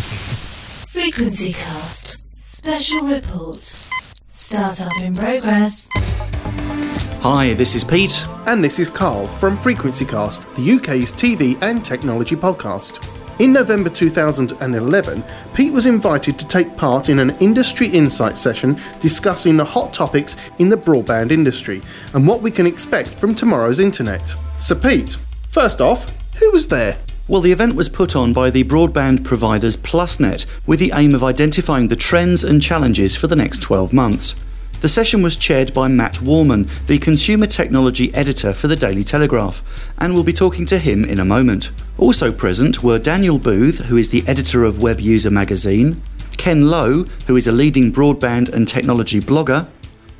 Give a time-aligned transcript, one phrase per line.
[0.00, 3.62] Frequency Cast Special Report.
[4.28, 5.88] Startup in progress.
[7.22, 8.24] Hi, this is Pete.
[8.46, 13.02] And this is Carl from Frequency Cast, the UK's TV and technology podcast.
[13.40, 15.24] In November 2011,
[15.54, 20.36] Pete was invited to take part in an industry insight session discussing the hot topics
[20.58, 21.80] in the broadband industry
[22.14, 24.34] and what we can expect from tomorrow's internet.
[24.58, 25.16] So, Pete,
[25.50, 26.98] first off, who was there?
[27.28, 31.24] Well, the event was put on by the broadband providers PlusNet with the aim of
[31.24, 34.36] identifying the trends and challenges for the next 12 months.
[34.80, 39.60] The session was chaired by Matt Warman, the consumer technology editor for the Daily Telegraph,
[39.98, 41.72] and we'll be talking to him in a moment.
[41.98, 46.00] Also present were Daniel Booth, who is the editor of Web User magazine,
[46.36, 49.66] Ken Lowe, who is a leading broadband and technology blogger,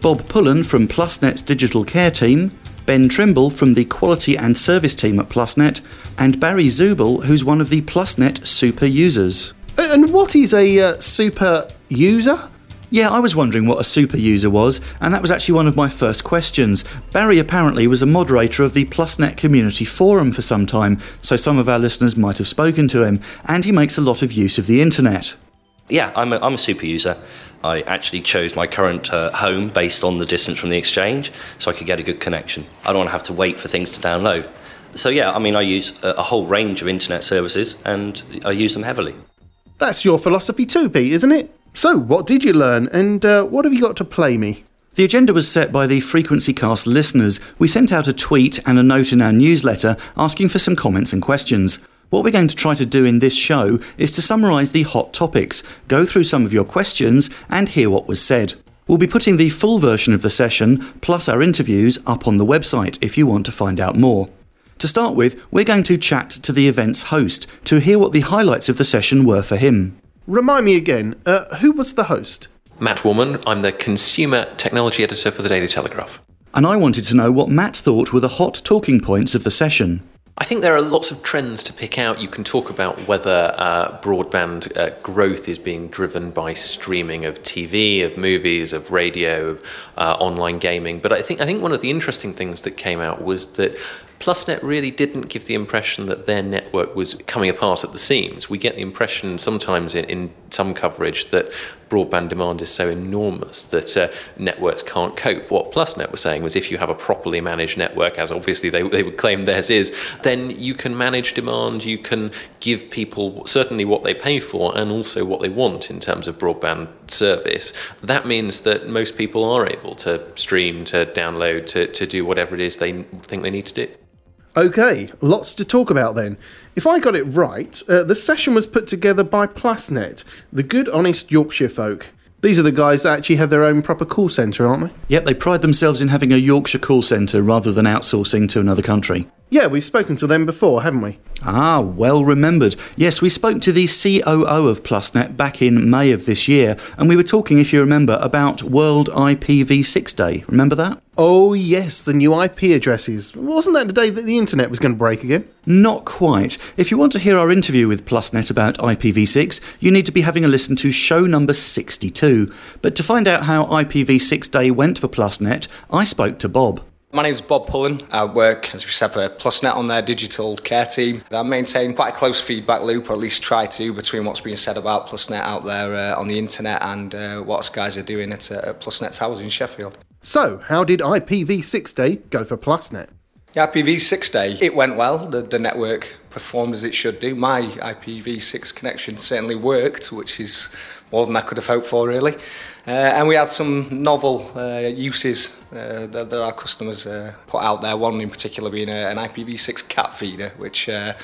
[0.00, 2.50] Bob Pullen from PlusNet's digital care team,
[2.86, 5.80] Ben Trimble from the quality and service team at PlusNet,
[6.16, 9.52] and Barry Zubel, who's one of the PlusNet super users.
[9.76, 12.48] And what is a uh, super user?
[12.88, 15.74] Yeah, I was wondering what a super user was, and that was actually one of
[15.74, 16.84] my first questions.
[17.12, 21.58] Barry apparently was a moderator of the PlusNet community forum for some time, so some
[21.58, 24.56] of our listeners might have spoken to him, and he makes a lot of use
[24.56, 25.34] of the internet.
[25.88, 27.16] Yeah, I'm a, I'm a super user.
[27.64, 31.70] I actually chose my current uh, home based on the distance from the exchange so
[31.70, 32.66] I could get a good connection.
[32.84, 34.48] I don't want to have to wait for things to download.
[34.94, 38.52] So, yeah, I mean, I use a, a whole range of internet services and I
[38.52, 39.14] use them heavily.
[39.78, 41.54] That's your philosophy too, Pete, isn't it?
[41.74, 44.64] So, what did you learn and uh, what have you got to play me?
[44.94, 47.38] The agenda was set by the Frequency Cast listeners.
[47.58, 51.12] We sent out a tweet and a note in our newsletter asking for some comments
[51.12, 51.78] and questions.
[52.10, 55.12] What we're going to try to do in this show is to summarise the hot
[55.12, 58.54] topics, go through some of your questions, and hear what was said.
[58.86, 62.46] We'll be putting the full version of the session, plus our interviews, up on the
[62.46, 64.28] website if you want to find out more.
[64.78, 68.20] To start with, we're going to chat to the event's host to hear what the
[68.20, 69.98] highlights of the session were for him.
[70.28, 72.46] Remind me again, uh, who was the host?
[72.78, 76.22] Matt Warman, I'm the consumer technology editor for the Daily Telegraph.
[76.54, 79.50] And I wanted to know what Matt thought were the hot talking points of the
[79.50, 80.06] session.
[80.38, 82.20] I think there are lots of trends to pick out.
[82.20, 87.42] You can talk about whether uh, broadband uh, growth is being driven by streaming of
[87.42, 91.00] TV, of movies, of radio, of uh, online gaming.
[91.00, 93.76] But I think I think one of the interesting things that came out was that
[94.18, 98.48] PlusNet really didn't give the impression that their network was coming apart at the seams.
[98.48, 101.50] We get the impression sometimes in, in some coverage that
[101.90, 105.50] broadband demand is so enormous that uh, networks can't cope.
[105.50, 108.82] What PlusNet was saying was if you have a properly managed network, as obviously they,
[108.82, 113.84] they would claim theirs is, then you can manage demand, you can give people certainly
[113.84, 117.72] what they pay for and also what they want in terms of broadband service.
[118.02, 122.54] That means that most people are able to stream, to download, to, to do whatever
[122.54, 123.92] it is they think they need to do.
[124.56, 126.38] Okay, lots to talk about then.
[126.74, 130.88] If I got it right, uh, the session was put together by PlusNet, the good,
[130.88, 132.06] honest Yorkshire folk.
[132.40, 134.98] These are the guys that actually have their own proper call centre, aren't they?
[135.08, 138.80] Yep, they pride themselves in having a Yorkshire call centre rather than outsourcing to another
[138.80, 139.28] country.
[139.50, 141.18] Yeah, we've spoken to them before, haven't we?
[141.42, 142.76] Ah, well remembered.
[142.96, 147.10] Yes, we spoke to the COO of PlusNet back in May of this year, and
[147.10, 150.44] we were talking, if you remember, about World IPv6 Day.
[150.48, 151.02] Remember that?
[151.18, 153.34] Oh, yes, the new IP addresses.
[153.34, 155.48] Wasn't that the day that the internet was going to break again?
[155.64, 156.58] Not quite.
[156.76, 160.20] If you want to hear our interview with PlusNet about IPv6, you need to be
[160.20, 162.52] having a listen to show number 62.
[162.82, 166.82] But to find out how IPv6 Day went for PlusNet, I spoke to Bob.
[167.12, 168.02] My name is Bob Pullen.
[168.10, 171.22] I work, as we said, for PlusNet on their digital care team.
[171.32, 174.56] I maintain quite a close feedback loop, or at least try to, between what's being
[174.56, 178.02] said about PlusNet out there uh, on the internet and uh, what us guys are
[178.02, 179.96] doing at, uh, at PlusNet Towers in Sheffield.
[180.26, 183.10] So, how did IPv6 Day go for PlusNet?
[183.54, 185.18] Yeah, IPv6 Day, it went well.
[185.18, 187.36] The, the network performed as it should do.
[187.36, 190.68] My IPv6 connection certainly worked, which is
[191.12, 192.36] more than I could have hoped for, really.
[192.86, 197.60] Uh, and we had some novel uh, uses uh, that, that our customers uh, put
[197.60, 197.96] out there.
[197.96, 201.14] One in particular being a, an IPv6 cat feeder, which uh,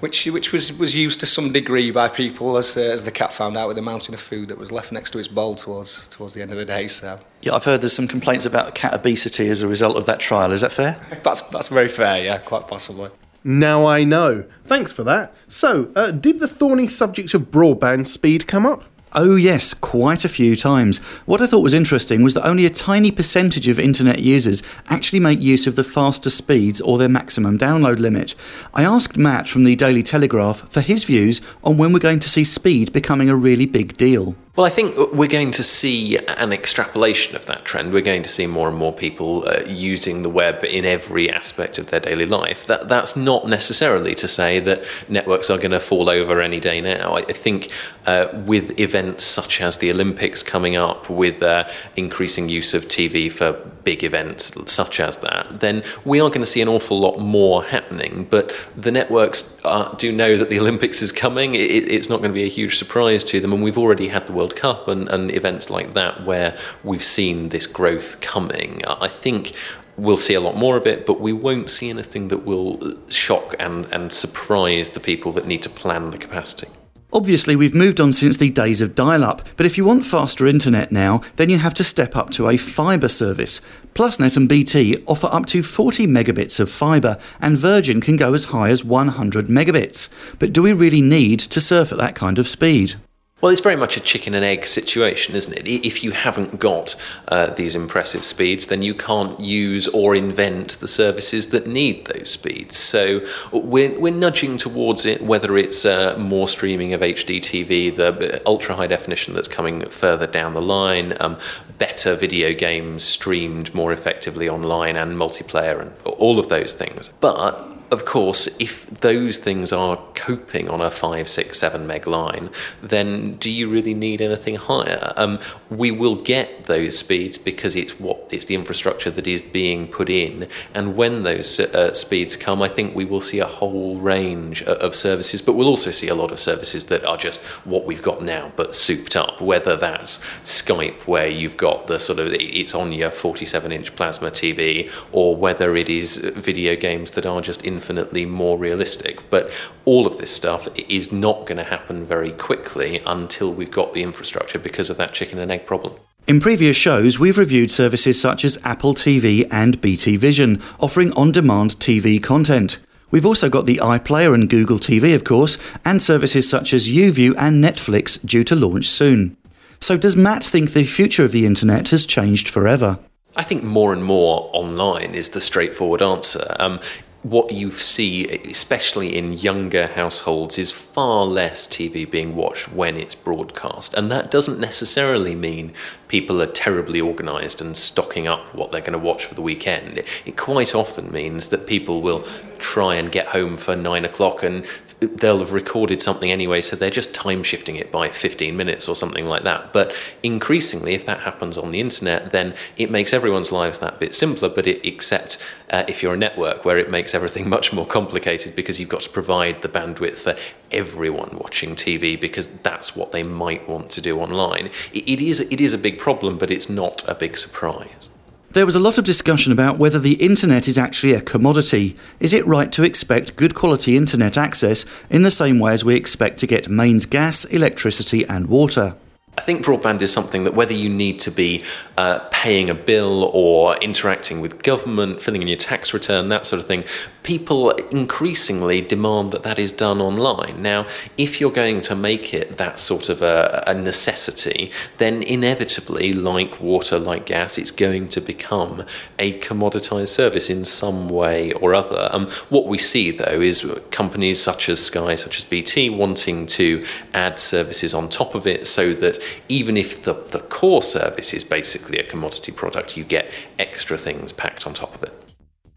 [0.00, 3.32] which which was was used to some degree by people as uh, as the cat
[3.32, 6.08] found out with the mountain of food that was left next to its bowl towards
[6.08, 6.88] towards the end of the day.
[6.88, 10.18] So Yeah, I've heard there's some complaints about cat obesity as a result of that
[10.18, 10.50] trial.
[10.50, 11.00] Is that fair?
[11.22, 12.24] that's that's very fair.
[12.24, 13.10] Yeah, quite possibly.
[13.44, 14.44] Now I know.
[14.64, 15.34] Thanks for that.
[15.48, 18.84] So, uh, did the thorny subject of broadband speed come up?
[19.14, 20.96] Oh, yes, quite a few times.
[21.26, 25.20] What I thought was interesting was that only a tiny percentage of internet users actually
[25.20, 28.34] make use of the faster speeds or their maximum download limit.
[28.72, 32.28] I asked Matt from the Daily Telegraph for his views on when we're going to
[32.30, 34.34] see speed becoming a really big deal.
[34.54, 37.90] Well, I think we're going to see an extrapolation of that trend.
[37.90, 41.78] We're going to see more and more people uh, using the web in every aspect
[41.78, 42.66] of their daily life.
[42.66, 46.82] That that's not necessarily to say that networks are going to fall over any day
[46.82, 47.14] now.
[47.14, 47.70] I think
[48.04, 51.66] uh, with events such as the Olympics coming up, with uh,
[51.96, 53.54] increasing use of TV for
[53.84, 57.64] big events such as that, then we are going to see an awful lot more
[57.64, 58.24] happening.
[58.28, 61.54] But the networks uh, do know that the Olympics is coming.
[61.54, 64.26] It, it's not going to be a huge surprise to them, and we've already had
[64.26, 68.82] the World Cup and, and events like that where we've seen this growth coming.
[68.88, 69.52] I think
[69.96, 72.96] we'll see a lot more of it, but we won't see anything that will uh,
[73.08, 76.66] shock and, and surprise the people that need to plan the capacity.
[77.12, 80.48] Obviously, we've moved on since the days of dial up, but if you want faster
[80.48, 83.60] internet now, then you have to step up to a fibre service.
[83.94, 88.46] Plusnet and BT offer up to 40 megabits of fibre, and Virgin can go as
[88.46, 90.08] high as 100 megabits.
[90.40, 92.94] But do we really need to surf at that kind of speed?
[93.42, 95.66] Well, it's very much a chicken and egg situation, isn't it?
[95.66, 96.94] If you haven't got
[97.26, 102.30] uh, these impressive speeds, then you can't use or invent the services that need those
[102.30, 102.78] speeds.
[102.78, 108.40] So we're, we're nudging towards it, whether it's uh, more streaming of HD TV, the
[108.46, 111.36] ultra high definition that's coming further down the line, um,
[111.78, 117.10] better video games streamed more effectively online and multiplayer, and all of those things.
[117.18, 122.48] But of course, if those things are coping on a 5, 6, 7 meg line,
[122.80, 125.12] then do you really need anything higher?
[125.18, 129.86] Um, we will get those speeds because it's what it's the infrastructure that is being
[129.86, 133.98] put in, and when those uh, speeds come, I think we will see a whole
[133.98, 137.84] range of services, but we'll also see a lot of services that are just what
[137.84, 139.42] we've got now, but souped up.
[139.42, 144.30] Whether that's Skype, where you've got the sort of it's on your 47 inch plasma
[144.30, 149.28] TV, or whether it is video games that are just in infinitely more realistic.
[149.28, 149.50] But
[149.84, 154.04] all of this stuff is not going to happen very quickly until we've got the
[154.04, 155.94] infrastructure because of that chicken and egg problem.
[156.28, 161.32] In previous shows, we've reviewed services such as Apple TV and BT Vision, offering on
[161.32, 162.78] demand TV content.
[163.10, 167.34] We've also got the iPlayer and Google TV, of course, and services such as YouView
[167.36, 169.36] and Netflix due to launch soon.
[169.80, 173.00] So, does Matt think the future of the internet has changed forever?
[173.34, 176.54] I think more and more online is the straightforward answer.
[176.58, 176.80] Um,
[177.22, 183.14] what you see, especially in younger households, is far less TV being watched when it's
[183.14, 183.94] broadcast.
[183.94, 185.72] And that doesn't necessarily mean
[186.08, 190.02] people are terribly organised and stocking up what they're going to watch for the weekend.
[190.26, 192.26] It quite often means that people will
[192.58, 194.66] try and get home for nine o'clock and
[195.06, 198.96] they'll have recorded something anyway, so they're just time shifting it by 15 minutes or
[198.96, 199.72] something like that.
[199.72, 204.14] But increasingly, if that happens on the internet, then it makes everyone's lives that bit
[204.14, 204.48] simpler.
[204.48, 205.38] But it, except
[205.70, 209.02] uh, if you're a network where it makes everything much more complicated because you've got
[209.02, 210.36] to provide the bandwidth for
[210.70, 214.66] everyone watching TV because that's what they might want to do online.
[214.92, 218.08] it, it is it is a big problem, but it's not a big surprise.
[218.52, 221.96] There was a lot of discussion about whether the internet is actually a commodity.
[222.20, 225.96] Is it right to expect good quality internet access in the same way as we
[225.96, 228.94] expect to get mains gas, electricity, and water?
[229.38, 231.62] I think broadband is something that whether you need to be
[231.96, 236.60] uh, paying a bill or interacting with government, filling in your tax return, that sort
[236.60, 236.84] of thing,
[237.22, 240.60] people increasingly demand that that is done online.
[240.60, 240.86] Now,
[241.16, 246.60] if you're going to make it that sort of a, a necessity, then inevitably, like
[246.60, 248.84] water, like gas, it's going to become
[249.18, 252.10] a commoditized service in some way or other.
[252.12, 256.82] Um, what we see, though, is companies such as Sky, such as BT, wanting to
[257.14, 261.44] add services on top of it so that even if the, the core service is
[261.44, 265.12] basically a commodity product, you get extra things packed on top of it.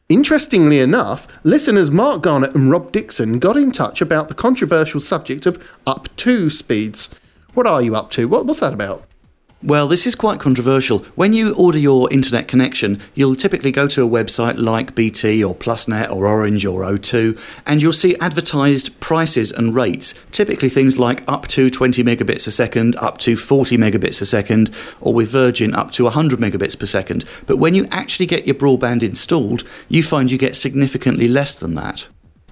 [0.08, 5.48] Interestingly enough, listeners Mark Garnett and Rob Dixon got in touch about the controversial subject
[5.48, 7.10] of up to speeds.
[7.56, 8.28] What are you up to?
[8.28, 9.08] What, what's that about?
[9.66, 11.00] Well, this is quite controversial.
[11.16, 15.56] When you order your internet connection, you'll typically go to a website like BT or
[15.56, 20.14] PlusNet or Orange or O2, and you'll see advertised prices and rates.
[20.32, 24.70] Typically things like up to 20 megabits a second, up to 40 megabits a second,
[25.02, 27.26] or with Virgin up to 100 megabits per second.
[27.48, 31.74] But when you actually get your broadband installed, you find you get significantly less than
[31.74, 32.08] that.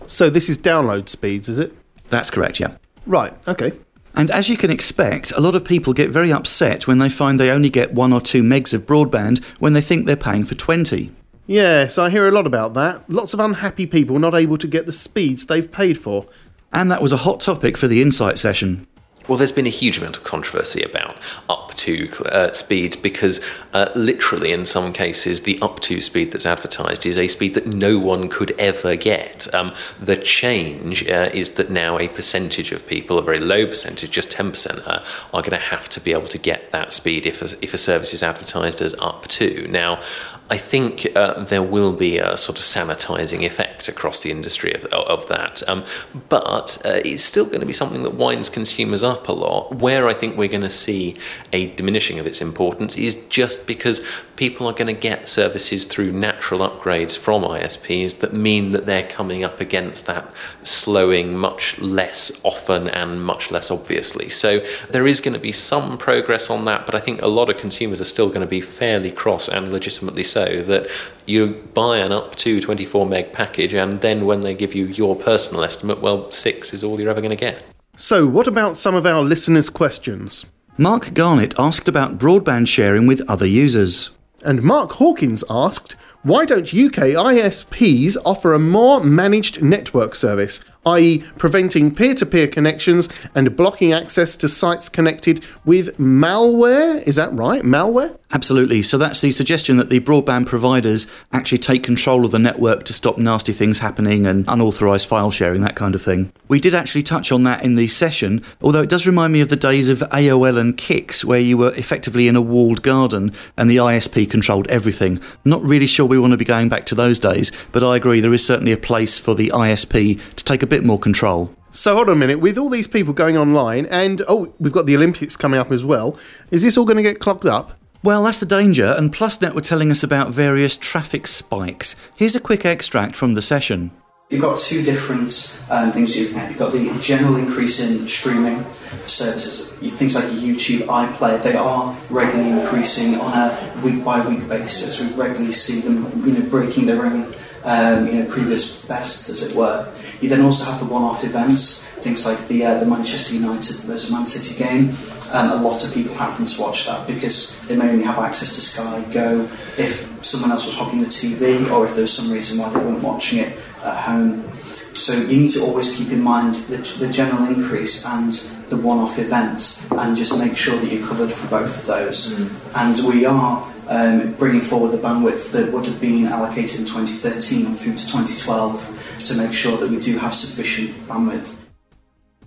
[0.07, 1.77] So this is download speeds, is it?
[2.09, 2.77] That's correct, yeah.
[3.05, 3.73] Right, okay.
[4.15, 7.39] And as you can expect, a lot of people get very upset when they find
[7.39, 10.55] they only get one or two megs of broadband when they think they're paying for
[10.55, 11.11] 20.
[11.45, 13.09] Yes, I hear a lot about that.
[13.09, 16.25] Lots of unhappy people not able to get the speeds they've paid for.
[16.71, 18.87] And that was a hot topic for the Insight session.
[19.27, 21.15] Well, there's been a huge amount of controversy about
[21.47, 23.39] up to uh, speeds because,
[23.71, 27.65] uh, literally, in some cases, the up to speed that's advertised is a speed that
[27.65, 29.53] no one could ever get.
[29.53, 34.11] Um, the change uh, is that now a percentage of people, a very low percentage,
[34.11, 35.03] just 10%, uh,
[35.33, 37.77] are going to have to be able to get that speed if a, if a
[37.77, 39.67] service is advertised as up to.
[39.69, 40.01] Now,
[40.49, 44.85] I think uh, there will be a sort of sanitizing effect across the industry of,
[44.85, 45.67] of that.
[45.69, 45.83] Um,
[46.29, 49.75] but uh, it's still going to be something that winds consumers up a lot.
[49.75, 51.15] Where I think we're going to see
[51.53, 54.01] a diminishing of its importance is just because
[54.35, 59.07] people are going to get services through natural upgrades from ISPs that mean that they're
[59.07, 60.29] coming up against that
[60.63, 64.29] slowing much less often and much less obviously.
[64.29, 64.59] So
[64.89, 67.57] there is going to be some progress on that, but I think a lot of
[67.57, 70.89] consumers are still going to be fairly cross and legitimately so that
[71.25, 75.15] you buy an up to 24 meg package and then when they give you your
[75.15, 77.63] personal estimate, well, six is all you're ever going to get.
[77.95, 80.47] So, what about some of our listeners' questions?
[80.77, 84.09] Mark Garnett asked about broadband sharing with other users.
[84.43, 90.61] And Mark Hawkins asked, why don't UK ISPs offer a more managed network service?
[90.85, 97.01] i.e., preventing peer to peer connections and blocking access to sites connected with malware.
[97.03, 97.63] Is that right?
[97.63, 98.17] Malware?
[98.31, 98.81] Absolutely.
[98.81, 102.93] So that's the suggestion that the broadband providers actually take control of the network to
[102.93, 106.33] stop nasty things happening and unauthorized file sharing, that kind of thing.
[106.47, 109.49] We did actually touch on that in the session, although it does remind me of
[109.49, 113.69] the days of AOL and Kix, where you were effectively in a walled garden and
[113.69, 115.19] the ISP controlled everything.
[115.45, 118.19] Not really sure we want to be going back to those days, but I agree
[118.19, 121.53] there is certainly a place for the ISP to take a bit more control.
[121.71, 122.39] So hold on a minute.
[122.39, 125.85] With all these people going online, and oh, we've got the Olympics coming up as
[125.85, 126.17] well.
[126.49, 127.79] Is this all going to get clogged up?
[128.01, 131.95] Well, that's the danger, and PlusNet were telling us about various traffic spikes.
[132.17, 133.91] Here's a quick extract from the session.
[134.29, 136.49] You've got two different um, things you can have.
[136.49, 138.65] You've got the general increase in streaming
[139.05, 144.99] services, things like YouTube, iPlayer, they are regularly increasing on a week by week basis.
[144.99, 149.49] We regularly see them, you know, breaking their own um, you know, previous bests, as
[149.49, 149.91] it were.
[150.23, 154.09] You then also have the one-off events, things like the uh, the Manchester United versus
[154.09, 154.95] Man City game.
[155.33, 158.55] Um, a lot of people happen to watch that because they may only have access
[158.55, 159.41] to Sky Go.
[159.77, 162.79] If someone else was hogging the TV, or if there was some reason why they
[162.85, 163.51] weren't watching it
[163.83, 164.49] at home.
[164.95, 168.31] So you need to always keep in mind the, the general increase and
[168.69, 172.39] the one-off events, and just make sure that you're covered for both of those.
[172.39, 172.81] Mm.
[172.81, 177.75] And we are um, bringing forward the bandwidth that would have been allocated in 2013
[177.75, 181.55] through to 2012 to make sure that we do have sufficient bandwidth.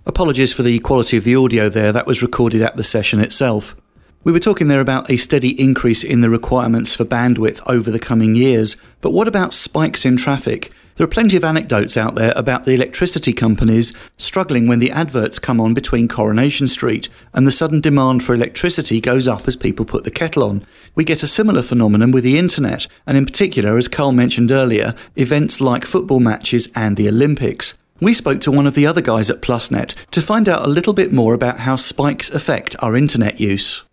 [0.05, 3.75] Apologies for the quality of the audio there, that was recorded at the session itself.
[4.23, 7.99] We were talking there about a steady increase in the requirements for bandwidth over the
[7.99, 10.71] coming years, but what about spikes in traffic?
[10.97, 15.37] There are plenty of anecdotes out there about the electricity companies struggling when the adverts
[15.37, 19.85] come on between Coronation Street and the sudden demand for electricity goes up as people
[19.85, 20.65] put the kettle on.
[20.95, 24.95] We get a similar phenomenon with the internet, and in particular, as Carl mentioned earlier,
[25.15, 27.77] events like football matches and the Olympics.
[27.99, 30.93] We spoke to one of the other guys at PlusNet to find out a little
[30.93, 33.83] bit more about how spikes affect our internet use.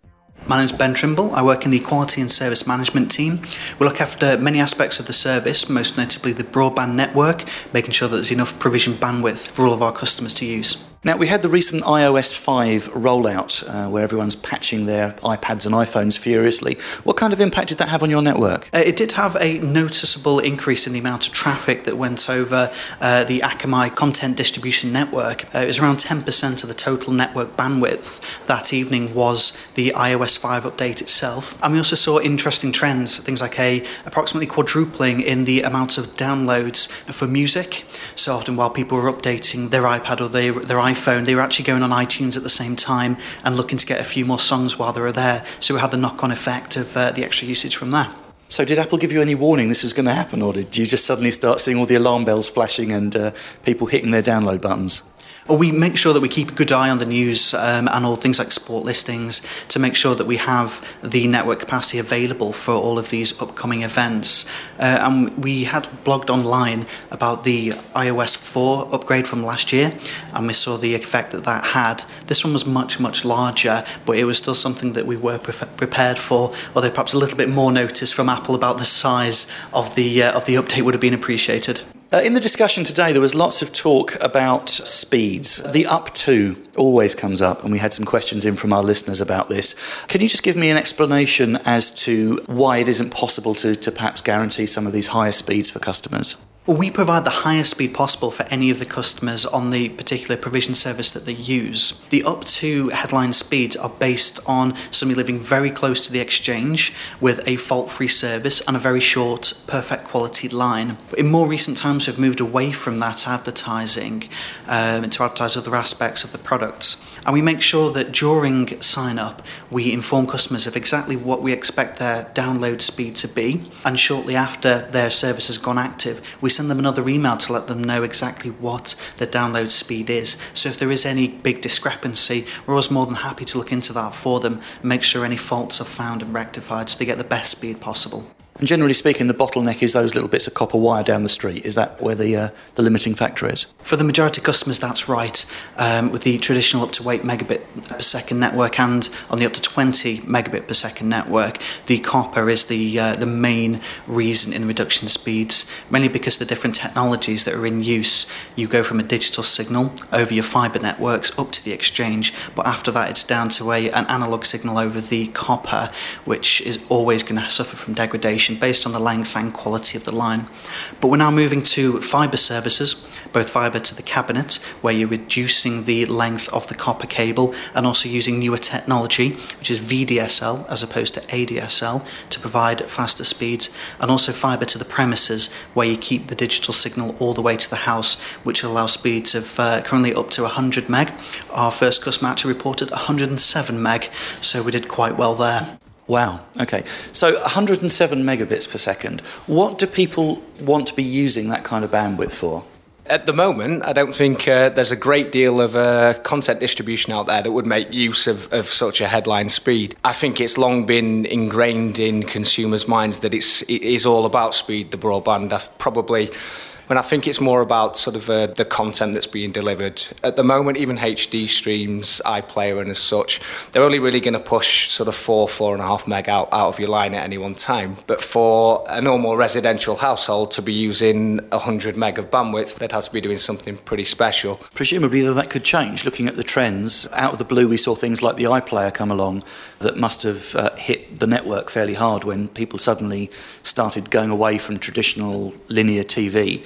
[0.47, 1.33] My name is Ben Trimble.
[1.33, 3.41] I work in the Quality and Service Management team.
[3.79, 8.07] We look after many aspects of the service, most notably the broadband network, making sure
[8.07, 10.87] that there's enough provision bandwidth for all of our customers to use.
[11.05, 15.75] Now, we had the recent iOS 5 rollout uh, where everyone's patching their iPads and
[15.75, 16.79] iPhones furiously.
[17.03, 18.71] What kind of impact did that have on your network?
[18.73, 22.73] Uh, it did have a noticeable increase in the amount of traffic that went over
[23.01, 25.45] uh, the Akamai content distribution network.
[25.53, 30.39] Uh, it was around 10% of the total network bandwidth that evening was the iOS
[30.39, 31.55] 5 update itself.
[31.61, 36.15] And we also saw interesting trends, things like a approximately quadrupling in the amount of
[36.15, 37.85] downloads for music.
[38.15, 41.41] So often while people were updating their iPad or their, their iPhone, iPhone, they were
[41.41, 44.39] actually going on iTunes at the same time and looking to get a few more
[44.39, 45.45] songs while they were there.
[45.59, 48.09] So we had the knock on effect of uh, the extra usage from there.
[48.47, 50.85] So, did Apple give you any warning this was going to happen, or did you
[50.85, 53.31] just suddenly start seeing all the alarm bells flashing and uh,
[53.63, 55.01] people hitting their download buttons?
[55.47, 58.15] We make sure that we keep a good eye on the news um, and all
[58.15, 62.73] things like sport listings to make sure that we have the network capacity available for
[62.73, 64.49] all of these upcoming events.
[64.79, 69.93] Uh, and we had blogged online about the iOS 4 upgrade from last year,
[70.33, 72.03] and we saw the effect that that had.
[72.25, 75.67] This one was much, much larger, but it was still something that we were pre-
[75.77, 79.93] prepared for, although perhaps a little bit more notice from Apple about the size of
[79.93, 81.81] the, uh, of the update would have been appreciated.
[82.15, 85.57] Uh, in the discussion today, there was lots of talk about speeds.
[85.57, 89.19] The up to always comes up, and we had some questions in from our listeners
[89.19, 89.75] about this.
[90.07, 93.91] Can you just give me an explanation as to why it isn't possible to, to
[93.91, 96.37] perhaps guarantee some of these higher speeds for customers?
[96.67, 100.73] We provide the highest speed possible for any of the customers on the particular provision
[100.73, 102.03] service that they use.
[102.07, 106.91] The up to headline speeds are based on somebody living very close to the exchange
[107.21, 110.97] with a fault free service and a very short, perfect quality line.
[111.15, 114.27] In more recent times, we've moved away from that advertising
[114.67, 116.95] um, to advertise other aspects of the products.
[117.25, 119.41] And we make sure that during sign up,
[119.71, 123.71] we inform customers of exactly what we expect their download speed to be.
[123.83, 127.67] And shortly after their service has gone active, we send them another email to let
[127.67, 130.37] them know exactly what the download speed is.
[130.53, 133.93] So if there is any big discrepancy, we're always more than happy to look into
[133.93, 137.23] that for them make sure any faults are found and rectified so they get the
[137.23, 138.34] best speed possible.
[138.63, 141.65] Generally speaking, the bottleneck is those little bits of copper wire down the street.
[141.65, 143.65] Is that where the uh, the limiting factor is?
[143.79, 145.45] For the majority of customers, that's right.
[145.75, 149.51] Um, with the traditional up to 8 megabit per second network and on the up
[149.55, 151.57] to 20 megabit per second network,
[151.87, 155.69] the copper is the uh, the main reason in the reduction speeds.
[155.89, 159.93] Mainly because the different technologies that are in use, you go from a digital signal
[160.13, 163.91] over your fibre networks up to the exchange, but after that, it's down to a
[163.91, 165.91] an analog signal over the copper,
[166.23, 170.03] which is always going to suffer from degradation based on the length and quality of
[170.03, 170.45] the line.
[171.01, 172.93] But we're now moving to fibre services,
[173.33, 177.87] both fibre to the cabinet, where you're reducing the length of the copper cable and
[177.87, 183.75] also using newer technology, which is VDSL as opposed to ADSL, to provide faster speeds,
[183.99, 187.55] and also fibre to the premises, where you keep the digital signal all the way
[187.55, 191.11] to the house, which allows speeds of uh, currently up to 100 meg.
[191.49, 194.09] Our first customer actually reported 107 meg,
[194.41, 195.79] so we did quite well there.
[196.07, 196.45] Wow.
[196.59, 196.83] Okay.
[197.13, 199.21] So 107 megabits per second.
[199.47, 202.63] What do people want to be using that kind of bandwidth for?
[203.07, 207.13] At the moment, I don't think uh, there's a great deal of uh, content distribution
[207.13, 209.95] out there that would make use of, of such a headline speed.
[210.03, 214.55] I think it's long been ingrained in consumers' minds that it's, it is all about
[214.55, 215.53] speed, the broadband.
[215.53, 216.31] I've probably
[216.87, 220.03] when I think it's more about sort of uh, the content that's being delivered.
[220.23, 224.39] At the moment, even HD streams, iPlayer, and as such, they're only really going to
[224.39, 227.23] push sort of four, four and a half meg out, out of your line at
[227.23, 227.97] any one time.
[228.07, 233.05] But for a normal residential household to be using 100 meg of bandwidth, they'd have
[233.05, 234.59] to be doing something pretty special.
[234.73, 236.05] Presumably, though, that could change.
[236.05, 239.11] Looking at the trends, out of the blue, we saw things like the iPlayer come
[239.11, 239.43] along
[239.79, 243.31] that must have uh, hit the network fairly hard when people suddenly
[243.63, 246.65] started going away from traditional linear TV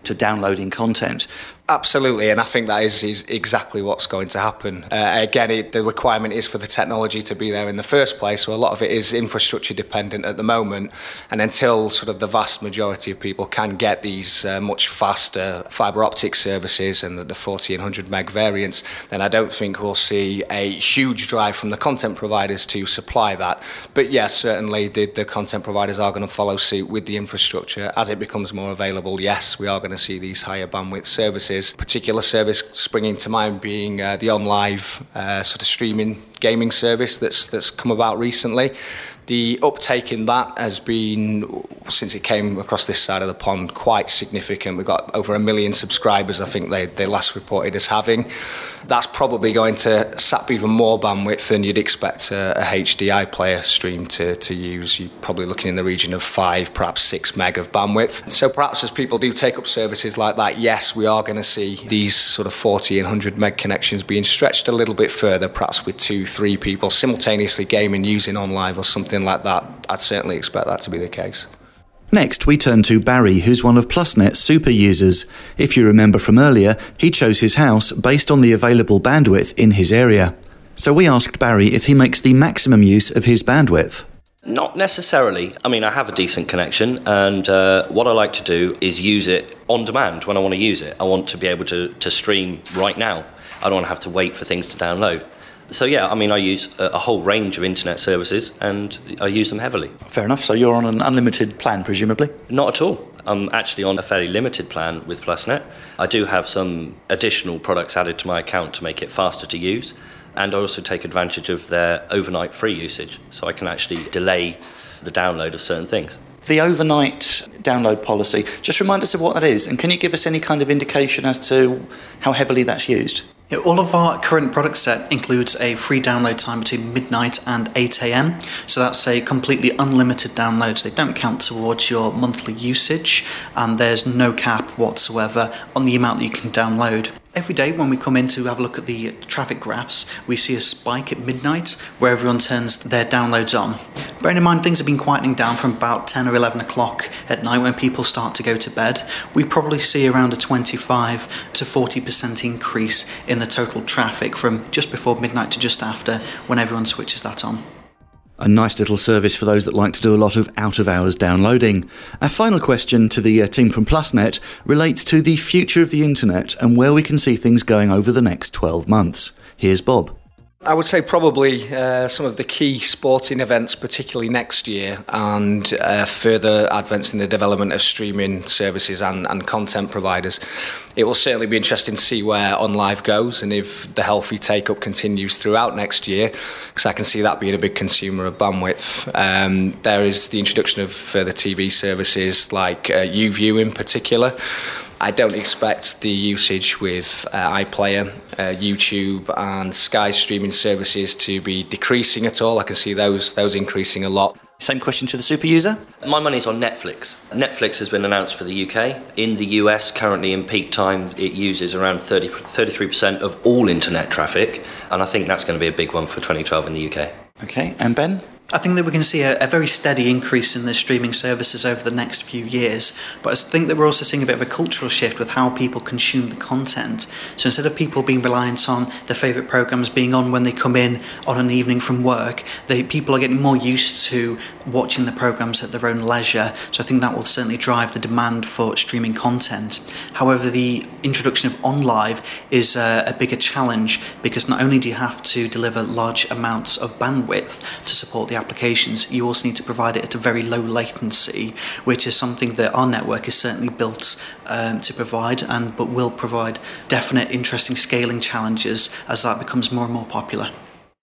[0.03, 1.27] to downloading content.
[1.71, 4.83] Absolutely, and I think that is, is exactly what's going to happen.
[4.91, 8.17] Uh, again, it, the requirement is for the technology to be there in the first
[8.17, 10.91] place, so a lot of it is infrastructure dependent at the moment.
[11.29, 15.63] And until sort of the vast majority of people can get these uh, much faster
[15.69, 20.43] fibre optic services and the, the 1400 meg variants, then I don't think we'll see
[20.49, 23.63] a huge drive from the content providers to supply that.
[23.93, 27.93] But yes, certainly the, the content providers are going to follow suit with the infrastructure
[27.95, 29.21] as it becomes more available.
[29.21, 31.73] Yes, we are going to see these higher bandwidth services.
[31.73, 37.19] Particular service springing to mind being uh, the OnLive uh, sort of streaming gaming service
[37.19, 38.71] that's that's come about recently.
[39.27, 43.73] The uptake in that has been, since it came across this side of the pond,
[43.73, 44.77] quite significant.
[44.77, 48.29] We've got over a million subscribers, I think they, they last reported as having.
[48.91, 53.63] That's probably going to sap even more bandwidth than you'd expect a, a HD iPlayer
[53.63, 54.99] stream to, to use.
[54.99, 58.29] You're probably looking in the region of five, perhaps six meg of bandwidth.
[58.29, 61.43] So perhaps as people do take up services like that, yes, we are going to
[61.43, 65.47] see these sort of 40 and 100 meg connections being stretched a little bit further,
[65.47, 69.99] perhaps with two, three people simultaneously gaming using OnLive or something something like that, I'd
[69.99, 71.47] certainly expect that to be the case.
[72.13, 75.25] Next, we turn to Barry, who's one of PlusNet's super users.
[75.57, 79.71] If you remember from earlier, he chose his house based on the available bandwidth in
[79.71, 80.35] his area.
[80.75, 84.03] So we asked Barry if he makes the maximum use of his bandwidth.
[84.43, 85.53] Not necessarily.
[85.63, 88.99] I mean, I have a decent connection, and uh, what I like to do is
[88.99, 90.97] use it on demand when I want to use it.
[90.99, 93.25] I want to be able to, to stream right now.
[93.61, 95.23] I don't want to have to wait for things to download.
[95.71, 99.27] So yeah, I mean, I use a, a, whole range of internet services, and I
[99.27, 99.87] use them heavily.
[100.07, 100.41] Fair enough.
[100.41, 102.29] So you're on an unlimited plan, presumably?
[102.49, 103.09] Not at all.
[103.25, 105.63] I'm actually on a fairly limited plan with PlusNet.
[105.97, 109.57] I do have some additional products added to my account to make it faster to
[109.57, 109.93] use,
[110.35, 114.57] and I also take advantage of their overnight free usage, so I can actually delay
[115.03, 116.19] the download of certain things.
[116.47, 120.13] The overnight download policy, just remind us of what that is, and can you give
[120.13, 121.85] us any kind of indication as to
[122.21, 123.23] how heavily that's used?
[123.57, 128.01] All of our current product set includes a free download time between midnight and 8
[128.03, 128.39] am.
[128.65, 130.81] So that's a completely unlimited download.
[130.81, 136.19] They don't count towards your monthly usage, and there's no cap whatsoever on the amount
[136.19, 137.11] that you can download.
[137.33, 140.35] Every day when we come in to have a look at the traffic graphs, we
[140.35, 143.79] see a spike at midnight where everyone turns their downloads on.
[144.21, 147.41] Bearing in mind things have been quietening down from about 10 or 11 o'clock at
[147.41, 151.63] night when people start to go to bed, we probably see around a 25 to
[151.63, 156.17] 40% increase in the total traffic from just before midnight to just after
[156.47, 157.63] when everyone switches that on.
[158.41, 160.87] A nice little service for those that like to do a lot of out of
[160.87, 161.87] hours downloading.
[162.23, 166.03] Our final question to the uh, team from PlusNet relates to the future of the
[166.03, 169.31] internet and where we can see things going over the next 12 months.
[169.55, 170.17] Here's Bob.
[170.63, 175.73] I would say probably uh, some of the key sporting events, particularly next year, and
[175.81, 180.39] uh, further advance in the development of streaming services and, and content providers.
[180.95, 184.69] It will certainly be interesting to see where OnLive goes and if the healthy take
[184.69, 186.29] up continues throughout next year,
[186.67, 189.09] because I can see that being a big consumer of bandwidth.
[189.15, 194.37] Um, there is the introduction of further TV services like uh, YouView in particular.
[195.03, 201.41] I don't expect the usage with uh, iPlayer, uh, YouTube, and Sky streaming services to
[201.41, 202.59] be decreasing at all.
[202.59, 204.37] I can see those those increasing a lot.
[204.59, 205.75] Same question to the super user.
[206.05, 207.17] My money's on Netflix.
[207.31, 209.01] Netflix has been announced for the UK.
[209.17, 214.11] In the US, currently in peak time, it uses around 30, 33% of all internet
[214.11, 216.87] traffic, and I think that's going to be a big one for 2012 in the
[216.87, 217.11] UK.
[217.43, 218.21] Okay, and Ben?
[218.53, 221.65] I think that going to see a, a, very steady increase in the streaming services
[221.65, 222.91] over the next few years.
[223.23, 225.49] But I think that we're also seeing a bit of a cultural shift with how
[225.51, 227.03] people consume the content.
[227.37, 230.75] So instead of people being reliant on their favourite programmes being on when they come
[230.75, 234.37] in on an evening from work, they, people are getting more used to
[234.67, 236.53] watching the programmes at their own leisure.
[236.71, 239.89] So I think that will certainly drive the demand for streaming content.
[240.13, 244.95] However, the introduction of OnLive is a, a bigger challenge because not only do you
[244.95, 249.63] have to deliver large amounts of bandwidth to support the applications, you also need to
[249.63, 253.69] provide it at a very low latency, which is something that our network is certainly
[253.69, 259.71] built um, to provide, and but will provide definite, interesting scaling challenges as that becomes
[259.71, 260.49] more and more popular.